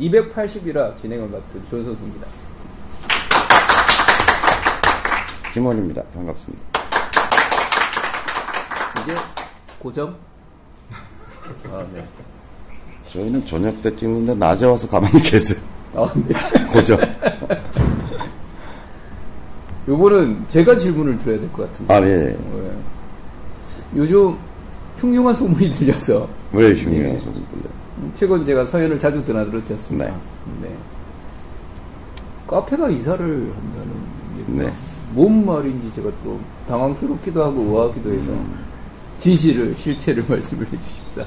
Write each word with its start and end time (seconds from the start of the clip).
280이라 0.00 1.00
진행을 1.00 1.28
맡은 1.28 1.62
조 1.70 1.82
선수입니다. 1.82 2.26
김원입니다. 5.52 6.02
반갑습니다. 6.14 6.62
이게 9.02 9.14
고점? 9.78 10.14
아, 11.72 11.84
네. 11.92 12.04
저희는 13.08 13.44
저녁 13.44 13.80
때 13.82 13.94
찍는데 13.96 14.34
낮에 14.34 14.66
와서 14.66 14.86
가만히 14.88 15.20
계세요. 15.22 15.58
아, 15.94 16.12
네. 16.14 16.34
고정. 16.70 16.98
요거는 19.88 20.44
제가 20.50 20.78
질문을 20.78 21.18
드려야 21.18 21.40
될 21.40 21.50
것 21.50 21.70
같은데. 21.72 21.94
아, 21.94 22.00
예. 22.02 22.36
네. 22.36 22.38
요즘 23.96 24.36
흉흉한 24.98 25.34
소문이 25.34 25.72
들려서 25.72 26.28
왜 26.52 26.74
중요해요, 26.74 27.14
네. 27.14 27.18
소리 27.20 27.32
들려? 27.34 27.70
최근 28.18 28.44
제가 28.44 28.66
서현을 28.66 28.98
자주 28.98 29.24
드나들었지 29.24 29.72
않습니까? 29.74 30.10
네. 30.10 30.14
네. 30.62 30.76
카페가 32.46 32.88
이사를 32.88 33.20
한다는 33.20 33.92
얘기가 34.38 34.62
네. 34.64 34.72
뭔 35.12 35.44
말인지 35.44 35.92
제가 35.94 36.10
또 36.22 36.38
당황스럽기도 36.68 37.44
하고 37.44 37.60
의아하기도 37.62 38.10
해서 38.12 38.30
음. 38.30 38.58
진실을 39.20 39.74
실체를 39.78 40.24
말씀을 40.28 40.66
해주십사. 40.66 41.24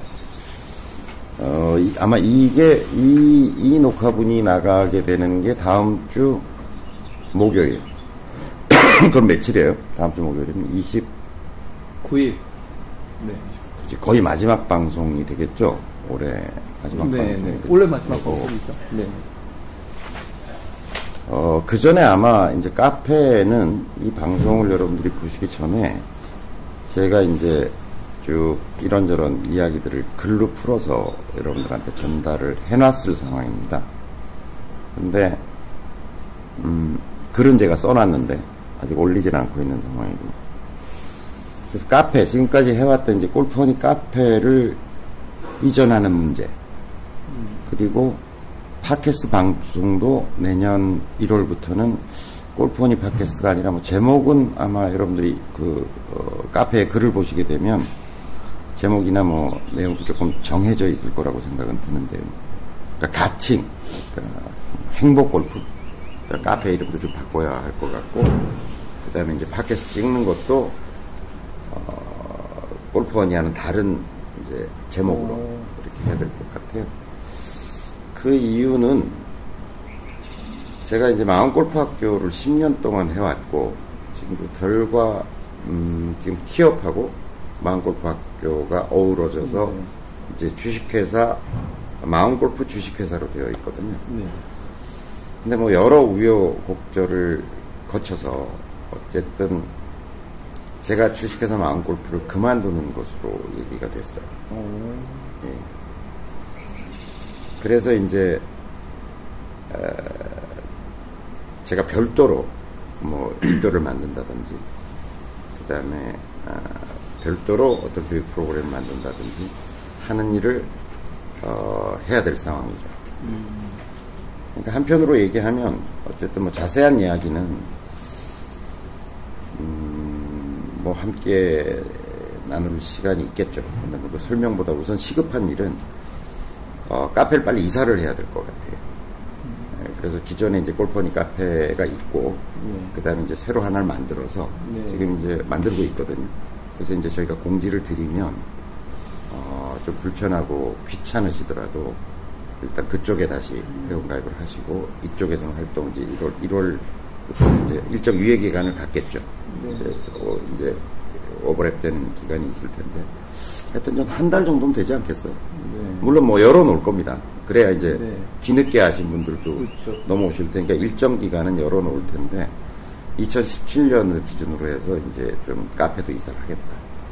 어, 1.39 1.75
이- 1.80 1.94
아마 1.99 2.17
이게, 2.17 2.83
이, 2.94 3.53
이 3.58 3.80
녹화분이 3.80 4.44
나가게 4.44 5.03
되는 5.03 5.42
게 5.42 5.55
다음 5.55 6.03
주 6.09 6.39
목요일. 7.33 7.81
그럼 9.11 9.27
며칠이에요? 9.27 9.75
다음 9.97 10.14
주 10.14 10.22
목요일이면 10.22 10.75
20, 10.75 11.03
9일. 12.03 12.33
네. 13.27 13.33
거의 13.97 14.22
마지막 14.22 14.67
방송이 14.67 15.25
되겠죠? 15.25 15.78
올해 16.09 16.42
마지막 16.84 17.09
네, 17.09 17.17
방송이 17.17 17.52
네. 17.52 17.59
원래 17.67 17.86
마지막 17.86 18.17
되고. 18.17 18.31
방송이죠. 18.38 18.73
네. 18.92 19.08
어, 21.30 21.64
그 21.66 21.78
전에 21.78 22.02
아마 22.02 22.52
이제 22.52 22.70
카페는 22.70 23.86
이 24.03 24.11
방송을 24.11 24.70
여러분들이 24.72 25.09
보시기 25.09 25.48
전에 25.48 25.98
제가 26.89 27.22
이제 27.22 27.72
쭉 28.25 28.58
이런저런 28.81 29.45
이야기들을 29.45 30.03
글로 30.17 30.50
풀어서 30.50 31.14
여러분들한테 31.38 31.95
전달을 31.95 32.58
해놨을 32.67 33.16
상황입니다. 33.16 33.81
근데, 34.95 35.38
음, 36.64 37.00
글은 37.31 37.58
제가 37.58 37.78
써놨는데 37.78 38.39
아직 38.81 39.00
올리진 39.00 39.33
않고 39.33 39.61
있는 39.61 39.81
상황이고. 39.81 40.26
그래서 41.72 41.88
카페, 41.88 42.25
지금까지 42.25 42.73
해왔던 42.73 43.17
이제 43.17 43.27
골프원이 43.27 43.80
카페를 43.80 44.75
이전하는 45.61 46.11
문제. 46.11 46.50
그리고 47.69 48.16
팟캐스트 48.81 49.30
방송도 49.30 50.27
내년 50.38 51.02
1월부터는 51.22 51.97
골프원이 52.55 52.97
팟캐스트가 52.97 53.52
아니라 53.52 53.72
뭐 53.72 53.81
제목은 53.81 54.53
아마 54.58 54.92
여러분들이 54.92 55.38
그 55.55 55.88
어, 56.11 56.44
카페에 56.52 56.88
글을 56.88 57.11
보시게 57.14 57.45
되면 57.47 57.81
제목이나 58.75 59.23
뭐 59.23 59.61
내용도 59.72 60.03
조금 60.03 60.33
정해져 60.44 60.89
있을 60.89 61.14
거라고 61.16 61.39
생각은 61.39 61.80
드는데요. 61.81 62.22
그러니까 62.98 63.23
가칭, 63.23 63.64
그러니까 64.14 64.42
행복 64.95 65.32
골프. 65.32 65.59
그러니까 66.27 66.52
카페 66.55 66.73
이름도 66.73 66.99
좀 66.99 67.14
바꿔야 67.14 67.52
할 67.64 67.71
것 67.80 67.92
같고, 67.92 68.23
그 68.23 69.11
다음에 69.14 69.36
이제 69.36 69.45
팟캐스트 69.48 69.89
찍는 69.89 70.26
것도 70.26 70.64
어, 70.65 70.71
골프원이 72.93 73.33
하는 73.35 73.53
다른 73.53 73.99
이제 74.45 74.67
제목으로 74.89 75.35
이렇게 75.81 76.03
해야 76.05 76.17
될 76.17 76.27
것 76.27 76.53
같아요. 76.53 76.85
그 78.15 78.33
이유는 78.33 79.09
제가 80.83 81.09
이제 81.09 81.23
마음골프 81.23 81.77
학교를 81.77 82.29
10년 82.29 82.81
동안 82.81 83.09
해왔고 83.09 83.73
지금 84.19 84.37
그 84.37 84.59
결과 84.59 85.23
음, 85.67 86.15
지금 86.21 86.37
티업하고 86.45 87.09
마음골프 87.61 88.07
학교가 88.07 88.87
어우러져서 88.89 89.65
네. 89.73 89.83
이제 90.35 90.55
주식회사 90.55 91.37
마음골프 92.03 92.67
주식회사로 92.67 93.31
되어 93.31 93.49
있거든요. 93.52 93.95
네. 94.09 94.25
근데 95.43 95.55
뭐 95.55 95.71
여러 95.71 96.02
우여곡절을 96.02 97.43
거쳐서 97.87 98.47
어쨌든 98.91 99.63
제가 100.81 101.14
주식회사 101.14 101.58
마음 101.58 101.83
골프를 101.83 102.25
그만두는 102.27 102.93
것으로 102.93 103.39
얘기가 103.58 103.89
됐어요. 103.92 104.23
어, 104.49 105.05
예. 105.45 105.53
그래서 107.61 107.93
이제 107.93 108.39
에, 109.73 109.87
제가 111.64 111.86
별도로 111.86 112.45
뭐 112.99 113.37
인도를 113.43 113.80
만든다든지 113.80 114.55
그 115.59 115.73
다음에 115.73 116.15
아, 116.47 116.59
별도로 117.23 117.73
어떤 117.83 118.08
교육 118.09 118.30
프로그램을 118.33 118.70
만든다든지 118.71 119.49
하는 120.08 120.33
일을 120.33 120.64
어, 121.43 121.97
해야 122.09 122.23
될 122.23 122.36
상황이죠. 122.36 122.91
그러니까 124.52 124.73
한편으로 124.75 125.20
얘기하면 125.20 125.80
어쨌든 126.09 126.43
뭐 126.43 126.52
자세한 126.52 126.99
이야기는 126.99 127.58
음, 129.59 130.70
뭐 130.81 130.94
함께 130.94 131.80
나눌 132.47 132.80
시간이 132.80 133.24
있겠죠. 133.25 133.62
근데 133.81 133.97
그 134.12 134.18
설명보다 134.18 134.71
우선 134.71 134.97
시급한 134.97 135.47
일은 135.50 135.74
어, 136.89 137.09
카페를 137.13 137.44
빨리 137.44 137.63
이사를 137.65 138.00
해야 138.00 138.13
될 138.15 138.25
것 138.33 138.45
같아요. 138.45 138.77
네, 139.80 139.89
그래서 139.97 140.21
기존에 140.24 140.59
이제 140.59 140.71
골퍼니 140.74 141.13
카페가 141.13 141.86
있고, 141.86 142.36
네. 142.65 142.74
그 142.95 143.01
다음에 143.01 143.24
이제 143.24 143.36
새로 143.36 143.62
하나를 143.62 143.86
만들어서 143.88 144.50
네. 144.74 144.86
지금 144.88 145.18
이제 145.19 145.41
만들고 145.47 145.81
있거든요. 145.83 146.27
그래서 146.75 146.94
이제 146.94 147.07
저희가 147.09 147.36
공지를 147.36 147.81
드리면, 147.83 148.33
어, 149.31 149.80
좀 149.86 149.95
불편하고 150.01 150.75
귀찮으시더라도 150.89 151.94
일단 152.62 152.88
그쪽에 152.89 153.25
다시 153.27 153.62
회원가입을 153.89 154.30
하시고, 154.39 154.89
이쪽에서는 155.03 155.53
활동 155.56 155.89
이제 155.91 156.01
1월, 156.19 156.33
1월부터 156.41 156.41
이제 156.41 156.77
일정 157.92 158.15
유예 158.15 158.38
기간을 158.38 158.75
갖겠죠. 158.75 159.19
이제, 159.63 159.95
어, 160.19 160.38
이제 160.56 160.75
오버랩 161.44 161.81
되는 161.81 162.13
기간이 162.15 162.50
있을 162.50 162.69
텐데. 162.71 163.03
하여튼 163.71 163.95
좀한달 163.95 164.45
정도면 164.45 164.74
되지 164.74 164.94
않겠어요? 164.94 165.33
네. 165.33 165.97
물론 166.01 166.25
뭐 166.25 166.41
열어놓을 166.41 166.83
겁니다. 166.83 167.18
그래야 167.45 167.69
이제 167.71 167.97
네. 168.00 168.15
뒤늦게 168.41 168.80
하신 168.80 169.09
분들도 169.09 169.56
그렇죠. 169.56 170.03
넘어오실 170.07 170.51
테니까 170.51 170.74
일정 170.75 171.18
기간은 171.18 171.59
열어놓을 171.59 172.01
텐데 172.07 172.47
2017년을 173.18 174.25
기준으로 174.27 174.68
해서 174.68 174.97
이제 174.97 175.36
좀 175.45 175.69
카페도 175.77 176.12
이사를 176.12 176.39
하겠다. 176.41 176.62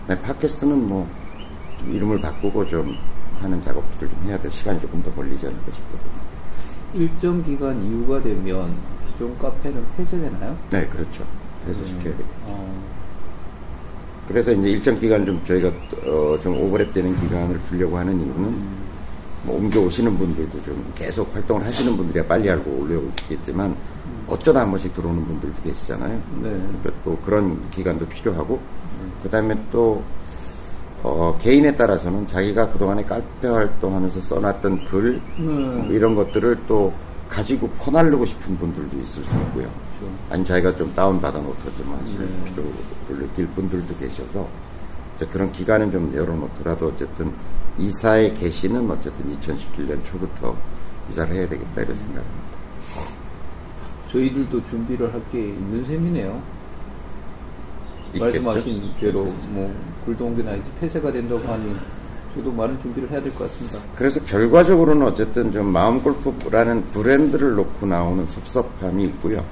네, 0.08 0.20
팟캐스트는 0.22 0.88
뭐좀 0.88 1.94
이름을 1.94 2.22
바꾸고 2.22 2.66
좀 2.68 2.96
하는 3.40 3.62
작업들을 3.62 4.10
좀 4.10 4.24
해야 4.26 4.38
돼 4.40 4.50
시간이 4.50 4.80
조금 4.80 5.02
더 5.04 5.12
걸리지 5.12 5.46
않을까 5.46 5.66
싶거든요. 5.74 6.20
일정 6.94 7.44
기간 7.44 7.84
이후가 7.84 8.22
되면 8.22 8.74
기존 9.20 9.38
카페는 9.38 9.84
폐쇄되나요? 9.98 10.58
네, 10.70 10.86
그렇죠. 10.88 11.26
그래서 11.66 11.86
시켜야 11.86 12.04
되겠죠. 12.04 12.24
어, 12.46 12.84
그래서 14.30 14.52
이제 14.52 14.70
일정 14.70 14.98
기간 14.98 15.26
좀 15.26 15.44
저희가 15.44 15.68
어, 15.68 16.40
좀 16.42 16.56
오버랩 16.56 16.94
되는 16.94 17.14
기간을 17.20 17.60
두려고 17.68 17.98
하는 17.98 18.18
이유는 18.18 18.80
뭐 19.44 19.58
옮겨 19.58 19.82
오시는 19.82 20.18
분들도 20.18 20.62
좀 20.64 20.92
계속 20.96 21.36
활동을 21.36 21.66
하시는 21.66 21.98
분들이야 21.98 22.26
빨리 22.28 22.50
알고 22.50 22.72
올려오겠지만 22.72 23.76
어쩌다 24.28 24.62
한 24.62 24.70
번씩 24.70 24.94
들어오는 24.94 25.26
분들도 25.26 25.64
계시잖아요. 25.64 26.14
네. 26.42 26.50
그러니까 26.52 26.92
또 27.04 27.18
그런 27.18 27.60
기간도 27.72 28.08
필요하고 28.08 28.58
그 29.22 29.30
다음에 29.30 29.54
또 29.70 30.02
어, 31.04 31.38
개인에 31.42 31.76
따라서는 31.76 32.26
자기가 32.26 32.70
그동안에 32.70 33.04
카페 33.04 33.50
활동하면서 33.50 34.22
써놨던 34.22 34.86
글 34.86 35.22
네. 35.38 35.44
뭐 35.44 35.86
이런 35.92 36.16
것들을 36.16 36.60
또 36.68 36.94
가지고 37.30 37.70
퍼날르고 37.78 38.26
싶은 38.26 38.58
분들도 38.58 38.98
있을 39.00 39.24
수 39.24 39.36
있고요. 39.42 39.70
아니 40.30 40.44
자기가 40.44 40.76
좀 40.76 40.94
다운받아 40.96 41.40
놓고 41.40 41.76
좀 41.78 41.98
하실 42.02 42.20
네. 42.20 42.52
필요를 42.52 43.28
느낄 43.28 43.48
분들도 43.50 43.96
계셔서 43.98 44.48
그런 45.32 45.52
기간은 45.52 45.92
좀 45.92 46.14
열어놓더라도 46.16 46.88
어쨌든 46.88 47.32
이사의 47.78 48.34
개시는 48.36 48.90
어쨌든 48.90 49.38
2017년 49.38 50.04
초부터 50.06 50.56
이사를 51.12 51.34
해야 51.36 51.48
되겠다 51.48 51.82
이런 51.82 51.96
생각입니다. 51.96 52.50
저희들도 54.12 54.64
준비를 54.66 55.14
할 55.14 55.22
게 55.32 55.40
있는 55.50 55.86
셈이네요. 55.86 56.42
있겠죠? 58.14 58.42
말씀하신 58.42 58.92
대로 59.00 59.26
뭐 59.50 59.72
굴동기나 60.06 60.54
이제 60.54 60.64
폐쇄가 60.80 61.12
된다고 61.12 61.48
하니 61.48 61.76
저도 62.36 62.52
많은 62.52 62.80
준비를 62.80 63.10
해야 63.10 63.22
될 63.22 63.32
것 63.34 63.50
같습니다. 63.52 63.80
그래서 63.96 64.22
결과적으로는 64.24 65.06
어쨌든 65.08 65.52
좀 65.52 65.68
마음 65.68 66.02
골프라는 66.02 66.84
브랜드를 66.94 67.56
놓고 67.56 67.86
나오는 67.88 68.26
섭섭함이 68.28 69.04
있고요. 69.06 69.44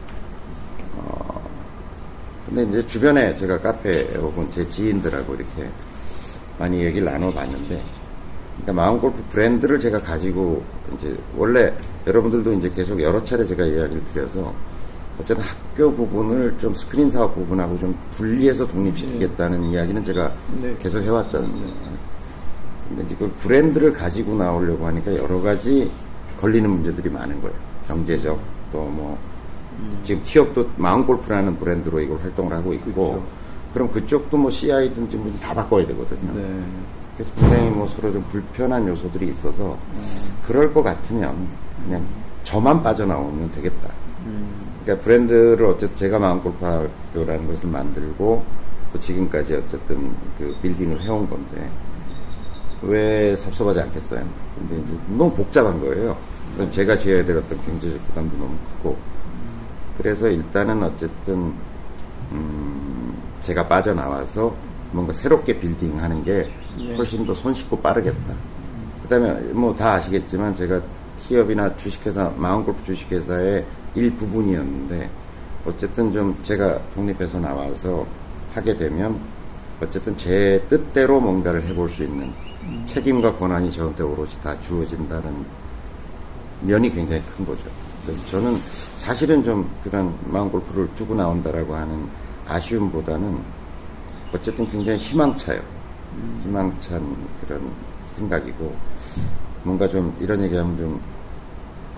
어, 0.97 1.41
근데 2.45 2.63
이제 2.63 2.85
주변에 2.85 3.33
제가 3.35 3.59
카페 3.59 4.03
혹은 4.15 4.50
제 4.51 4.68
지인들하고 4.69 5.35
이렇게 5.35 5.69
많이 6.59 6.83
얘기를 6.83 7.06
나눠봤는데, 7.06 7.83
그러니까 8.62 8.74
마음 8.74 9.00
골프 9.00 9.21
브랜드를 9.31 9.80
제가 9.80 10.00
가지고 10.00 10.63
이제 10.97 11.15
원래 11.35 11.73
여러분들도 12.06 12.53
이제 12.53 12.71
계속 12.75 13.01
여러 13.01 13.23
차례 13.23 13.45
제가 13.45 13.65
이야기를 13.65 14.03
드려서 14.13 14.53
어쨌든 15.19 15.44
학교 15.44 15.91
부분을 15.94 16.56
좀 16.59 16.73
스크린 16.75 17.09
사업 17.09 17.33
부분하고 17.35 17.77
좀 17.80 17.97
분리해서 18.15 18.68
독립시키겠다는 18.68 19.63
이야기는 19.65 20.06
제가 20.06 20.31
네. 20.62 20.75
계속 20.80 21.01
해왔잖아요. 21.01 21.96
근데 22.89 23.04
이제 23.04 23.16
그 23.18 23.31
브랜드를 23.39 23.92
가지고 23.94 24.36
나오려고 24.36 24.86
하니까 24.88 25.16
여러 25.16 25.42
가지 25.42 25.89
걸리는 26.39 26.69
문제들이 26.69 27.10
많은 27.10 27.42
거예요. 27.42 27.56
경제적 27.88 28.39
또뭐 28.72 29.18
지금 30.04 30.22
티업도 30.24 30.69
마운골프라는 30.78 31.57
브랜드로 31.57 32.00
이걸 32.00 32.19
활동을 32.22 32.54
하고 32.54 32.74
있고 32.74 32.94
그렇죠. 32.94 33.24
그럼 33.74 33.92
그쪽도 33.92 34.38
뭐 34.38 34.50
CI든지 34.50 35.18
뭐 35.18 35.31
다 35.39 35.54
바꿔야 35.54 35.86
되거든요. 35.88 36.34
네. 36.34 36.60
그래서 37.18 37.34
굉장히 37.36 37.69
뭐 37.69 37.88
서로 37.88 38.12
좀 38.12 38.24
불편한 38.30 38.88
요소들이 38.88 39.30
있어서 39.30 39.78
그럴 40.45 40.74
것 40.74 40.83
같으면 40.83 41.36
그냥 41.83 42.04
저만 42.44 42.83
빠져나오면 42.83 43.51
되겠다. 43.54 43.90
음. 44.25 44.50
그러니까 44.83 45.04
브랜드를 45.04 45.66
어쨌든 45.66 45.95
제가 45.98 46.19
마음골프학교라는 46.19 47.48
것을 47.48 47.69
만들고 47.69 48.44
또 48.94 49.00
지금까지 49.00 49.56
어쨌든 49.56 50.12
그 50.38 50.56
빌딩을 50.62 51.01
해온 51.01 51.30
건데 51.30 51.69
왜 52.81 53.35
섭섭하지 53.35 53.79
않겠어요? 53.81 54.24
근데 54.57 54.75
이제 54.83 54.94
너무 55.09 55.31
복잡한 55.33 55.79
거예요. 55.81 56.15
그건 56.53 56.71
제가 56.71 56.95
지어야 56.95 57.24
될 57.25 57.38
어떤 57.38 57.59
경제적 57.62 58.06
부담도 58.07 58.38
너무 58.38 58.56
크고 58.77 58.97
그래서 59.97 60.27
일단은 60.27 60.83
어쨌든 60.83 61.53
음 62.31 63.18
제가 63.41 63.68
빠져나와서 63.68 64.53
뭔가 64.91 65.13
새롭게 65.13 65.59
빌딩 65.59 66.01
하는 66.01 66.24
게 66.24 66.50
네. 66.77 66.95
훨씬 66.95 67.25
더 67.25 67.33
손쉽고 67.33 67.79
빠르겠다. 67.81 68.33
그 69.03 69.07
다음에 69.09 69.31
뭐 69.53 69.75
다 69.75 69.94
아시겠지만 69.94 70.56
제가 70.56 70.81
티업이나 71.27 71.75
주식회사 71.77 72.31
마음골프 72.38 72.83
주식회사의 72.83 73.65
일부분이었는데 73.95 75.09
어쨌든 75.65 76.12
좀 76.12 76.38
제가 76.44 76.80
독립해서 76.94 77.39
나와서 77.39 78.06
하게 78.53 78.77
되면 78.77 79.19
어쨌든 79.81 80.15
제 80.15 80.63
뜻대로 80.69 81.19
뭔가를 81.19 81.63
해볼 81.63 81.89
수 81.89 82.03
있는 82.03 82.31
책임과 82.86 83.36
권한이 83.36 83.72
저한테 83.72 84.04
오롯이 84.04 84.31
다 84.44 84.60
주어진다는 84.60 85.46
면이 86.62 86.92
굉장히 86.92 87.22
큰 87.24 87.46
거죠. 87.46 87.64
그래서 88.06 88.25
저는 88.28 88.58
사실은 88.96 89.44
좀 89.44 89.69
그런 89.84 90.16
마음 90.25 90.50
골프를 90.50 90.88
두고 90.96 91.16
나온다라고 91.16 91.75
하는 91.75 92.08
아쉬움보다는 92.48 93.38
어쨌든 94.34 94.69
굉장히 94.69 94.98
희망차요. 95.00 95.62
희망찬 96.44 97.16
그런 97.42 97.72
생각이고 98.16 98.75
뭔가 99.64 99.88
좀 99.88 100.16
이런 100.19 100.42
얘기하면 100.42 100.78
좀 100.78 101.18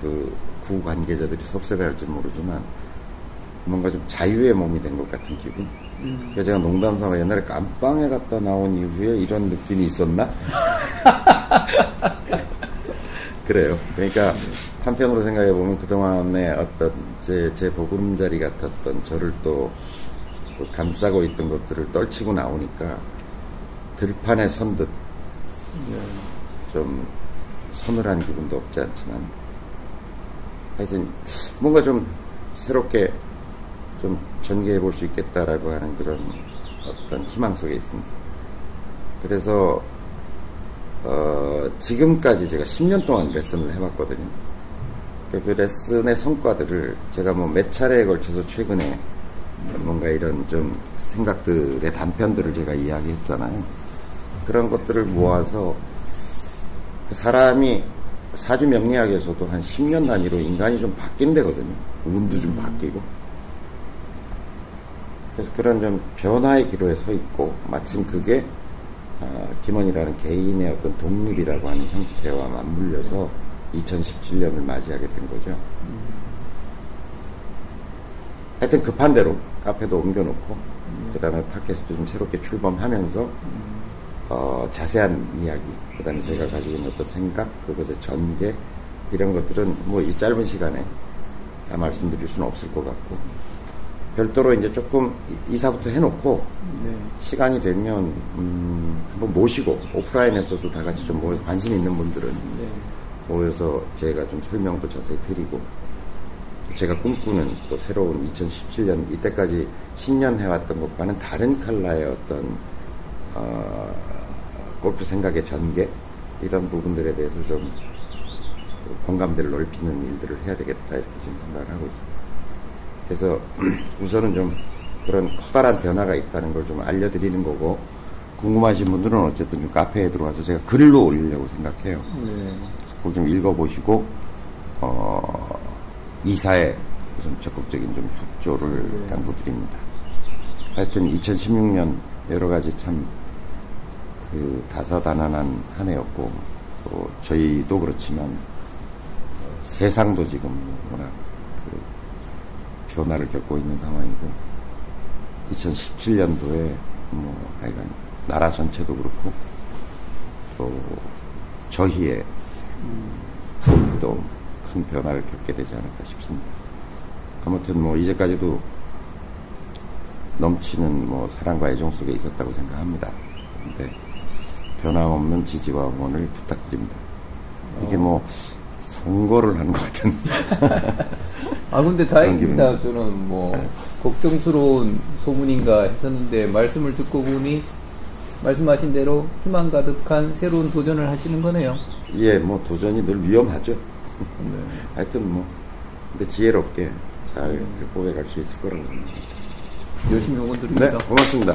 그 0.02 0.50
구 0.70 0.82
관계자들이 0.84 1.44
섭섭해할지 1.46 2.06
모르지만 2.06 2.62
뭔가 3.66 3.90
좀 3.90 4.04
자유의 4.08 4.54
몸이 4.54 4.82
된 4.82 4.98
것 4.98 5.10
같은 5.12 5.38
기분. 5.38 5.68
그래서 6.32 6.44
제가 6.46 6.58
농담 6.60 6.98
삼아 6.98 7.20
옛날에 7.20 7.44
깜빵에 7.44 8.08
갔다 8.10 8.40
나온 8.40 8.76
이후에 8.78 9.18
이런 9.18 9.50
느낌이 9.50 9.86
있었나? 9.86 10.30
그래요. 13.46 13.78
그러니까 13.96 14.34
한편으로 14.84 15.22
생각해 15.24 15.52
보면 15.52 15.78
그동안의 15.80 16.52
어떤 16.52 16.92
제, 17.20 17.52
제 17.54 17.72
보금자리 17.72 18.40
같았던 18.40 19.04
저를 19.04 19.34
또, 19.44 19.72
또 20.58 20.68
감싸고 20.72 21.24
있던 21.24 21.50
것들을 21.50 21.92
떨치고 21.92 22.34
나오니까 22.34 22.98
들판에 23.98 24.48
선 24.48 24.76
듯 24.76 24.88
좀 26.72 27.06
서늘한 27.72 28.20
기분도 28.26 28.58
없지 28.58 28.80
않지만 28.82 29.24
하여튼 30.78 31.08
뭔가 31.60 31.82
좀 31.82 32.06
새롭게 32.56 33.12
좀 34.02 34.18
전개해 34.42 34.80
볼 34.80 34.92
수 34.94 35.06
있겠다라고 35.06 35.72
하는 35.72 35.96
그런 35.98 36.20
어떤 36.86 37.24
희망 37.26 37.56
속에 37.56 37.76
있습니다. 37.76 38.10
그래서 39.24 39.82
어, 41.04 41.70
지금까지 41.80 42.48
제가 42.50 42.64
10년 42.64 43.06
동안 43.06 43.32
레슨을 43.32 43.72
해봤거든요. 43.74 44.26
그, 45.32 45.42
그 45.44 45.52
레슨의 45.52 46.16
성과들을 46.16 46.96
제가 47.12 47.34
뭐 47.34 47.48
몇 47.48 47.72
차례에 47.72 48.06
걸쳐서 48.06 48.46
최근에 48.48 49.00
뭔가 49.80 50.08
이런 50.08 50.46
좀 50.48 50.76
생각들의 51.14 51.94
단편들을 51.94 52.54
제가 52.54 52.74
이야기했잖아요. 52.74 53.64
그런 54.46 54.70
것들을 54.70 55.04
모아서 55.06 55.76
그 57.08 57.16
사람이 57.16 57.84
사주 58.34 58.68
명리학에서도 58.68 59.46
한 59.48 59.60
10년 59.62 60.08
단위로 60.08 60.40
인간이 60.40 60.78
좀 60.80 60.94
바뀐대거든요. 60.96 61.74
운도 62.06 62.40
좀 62.40 62.56
바뀌고. 62.56 63.19
그래서 65.40 65.54
그런 65.56 65.80
좀 65.80 66.02
변화의 66.18 66.70
기로에 66.70 66.94
서 66.96 67.14
있고, 67.14 67.54
마침 67.70 68.06
그게, 68.06 68.44
아, 69.22 69.48
김원이라는 69.66 70.18
개인의 70.18 70.72
어떤 70.72 70.98
독립이라고 70.98 71.70
하는 71.70 71.88
형태와 71.88 72.50
맞물려서 72.50 73.30
2017년을 73.74 74.62
맞이하게 74.66 75.08
된 75.08 75.30
거죠. 75.30 75.58
하여튼 78.60 78.84
급한 78.84 79.14
대로 79.14 79.34
카페도 79.64 79.98
옮겨놓고, 79.98 80.58
그 81.14 81.20
다음에 81.20 81.42
팟캐스트 81.54 81.96
좀 81.96 82.06
새롭게 82.06 82.42
출범하면서, 82.42 83.30
어, 84.28 84.68
자세한 84.72 85.40
이야기, 85.42 85.62
그 85.98 86.04
다음에 86.04 86.22
제가 86.22 86.50
가지고 86.50 86.76
있는 86.76 86.92
어떤 86.92 87.06
생각, 87.06 87.48
그것의 87.66 87.96
전개, 88.02 88.54
이런 89.14 89.34
것들은 89.34 89.74
뭐 89.86 90.02
이 90.02 90.16
짧은 90.18 90.44
시간에 90.44 90.84
다 91.70 91.78
말씀드릴 91.78 92.28
수는 92.28 92.46
없을 92.46 92.70
것 92.74 92.84
같고, 92.84 93.16
별도로 94.20 94.54
이제 94.54 94.70
조금 94.74 95.14
이- 95.50 95.54
이사부터 95.56 95.90
해놓고, 95.90 96.44
네. 96.84 96.94
시간이 97.22 97.62
되면, 97.62 98.04
음, 98.38 99.02
한번 99.14 99.34
모시고, 99.34 99.80
오프라인에서도 99.94 100.70
다 100.72 100.84
같이 100.84 101.06
좀 101.06 101.22
모여, 101.22 101.40
관심 101.44 101.74
있는 101.74 101.96
분들은 101.96 102.28
네. 102.28 102.68
모여서 103.30 103.82
제가 103.96 104.28
좀 104.28 104.42
설명도 104.42 104.90
자세히 104.90 105.18
드리고, 105.22 105.58
또 106.68 106.76
제가 106.76 107.00
꿈꾸는 107.00 107.56
또 107.70 107.78
새로운 107.78 108.28
2017년, 108.28 109.10
이때까지 109.14 109.66
신년 109.96 110.38
해왔던 110.38 110.82
것과는 110.82 111.18
다른 111.20 111.58
컬러의 111.58 112.04
어떤, 112.04 112.58
어, 113.36 113.96
골프 114.82 115.06
생각의 115.06 115.46
전개, 115.46 115.88
이런 116.42 116.70
부분들에 116.70 117.16
대해서 117.16 117.36
좀 117.48 117.72
공감대를 119.06 119.50
넓히는 119.50 120.06
일들을 120.14 120.38
해야 120.46 120.58
되겠다, 120.58 120.96
이렇게 120.96 121.10
지금 121.24 121.38
생각을 121.46 121.70
하고 121.74 121.86
있습니다. 121.86 122.19
그래서 123.10 123.40
우선은 124.02 124.34
좀 124.36 124.56
그런 125.06 125.36
커다란 125.38 125.82
변화가 125.82 126.14
있다는 126.16 126.54
걸 126.54 126.64
좀 126.68 126.80
알려드리는 126.82 127.44
거고, 127.44 127.78
궁금하신 128.38 128.86
분들은 128.86 129.18
어쨌든 129.26 129.60
좀 129.62 129.72
카페에 129.72 130.10
들어와서 130.12 130.44
제가 130.44 130.60
글로 130.66 131.06
올리려고 131.06 131.48
생각해요. 131.48 132.00
네. 132.24 132.54
그걸 132.98 133.14
좀 133.16 133.28
읽어보시고, 133.28 134.06
어, 134.82 135.60
이사에 136.24 136.76
좀 137.24 137.36
적극적인 137.42 137.94
좀 137.96 138.10
협조를 138.16 138.84
네. 139.02 139.08
당부드립니다. 139.08 139.78
하여튼 140.76 141.12
2016년 141.16 141.96
여러 142.30 142.48
가지 142.48 142.72
참, 142.78 143.04
그, 144.32 144.64
다사다난한 144.72 145.64
한 145.78 145.90
해였고, 145.90 146.32
또 146.86 147.10
저희도 147.22 147.80
그렇지만, 147.80 148.26
어, 148.26 149.60
세상도 149.64 150.26
지금 150.30 150.50
워낙 150.92 151.10
그 151.10 151.29
변화를 153.04 153.30
겪고 153.30 153.58
있는 153.58 153.78
상황이고, 153.80 154.30
2017년도에 155.54 156.76
뭐, 157.12 157.52
하여간, 157.62 157.90
나라 158.28 158.52
전체도 158.52 158.96
그렇고, 158.96 159.32
또, 160.58 160.72
저희의 161.70 162.24
골프도 163.66 164.22
큰 164.74 164.86
변화를 164.88 165.26
겪게 165.26 165.54
되지 165.54 165.74
않을까 165.74 166.06
싶습니다. 166.06 166.46
아무튼 167.46 167.82
뭐 167.82 167.96
이제까지도 167.96 168.60
넘치는 170.38 171.08
뭐 171.08 171.28
사랑과 171.30 171.70
애정 171.70 171.92
속에 171.92 172.12
있었다고 172.12 172.52
생각합니다. 172.52 173.12
근데 173.64 173.92
변함없는 174.82 175.46
지지와 175.46 175.88
응원을 175.90 176.28
부탁드립니다. 176.28 176.96
이게 177.84 177.98
뭐 177.98 178.26
선거를 178.82 179.58
하는 179.60 179.72
것 179.72 179.82
같은 179.82 180.18
아, 181.72 181.82
근데 181.82 182.08
다행입니다. 182.08 182.80
저는 182.80 183.28
뭐, 183.28 183.54
걱정스러운 184.02 185.00
소문인가 185.24 185.84
했었는데, 185.84 186.48
말씀을 186.48 186.96
듣고 186.96 187.24
보니, 187.24 187.62
말씀하신 188.44 188.94
대로 188.94 189.28
희망 189.44 189.70
가득한 189.70 190.34
새로운 190.36 190.72
도전을 190.72 191.08
하시는 191.10 191.42
거네요. 191.42 191.76
예, 192.16 192.40
뭐 192.40 192.62
도전이 192.64 193.06
늘 193.06 193.22
위험하죠. 193.28 193.74
네. 193.74 193.78
하여튼 194.96 195.32
뭐 195.32 195.46
근데 196.12 196.28
지혜롭게 196.28 196.90
잘 197.34 197.60
극복해 197.80 198.14
갈수 198.14 198.40
있을 198.40 198.60
거라고 198.62 198.84
생각합니다. 198.86 199.30
열심히 200.12 200.38
응원 200.38 200.60
드립니다. 200.60 200.92
네, 200.92 200.98
고맙습니다. 201.06 201.54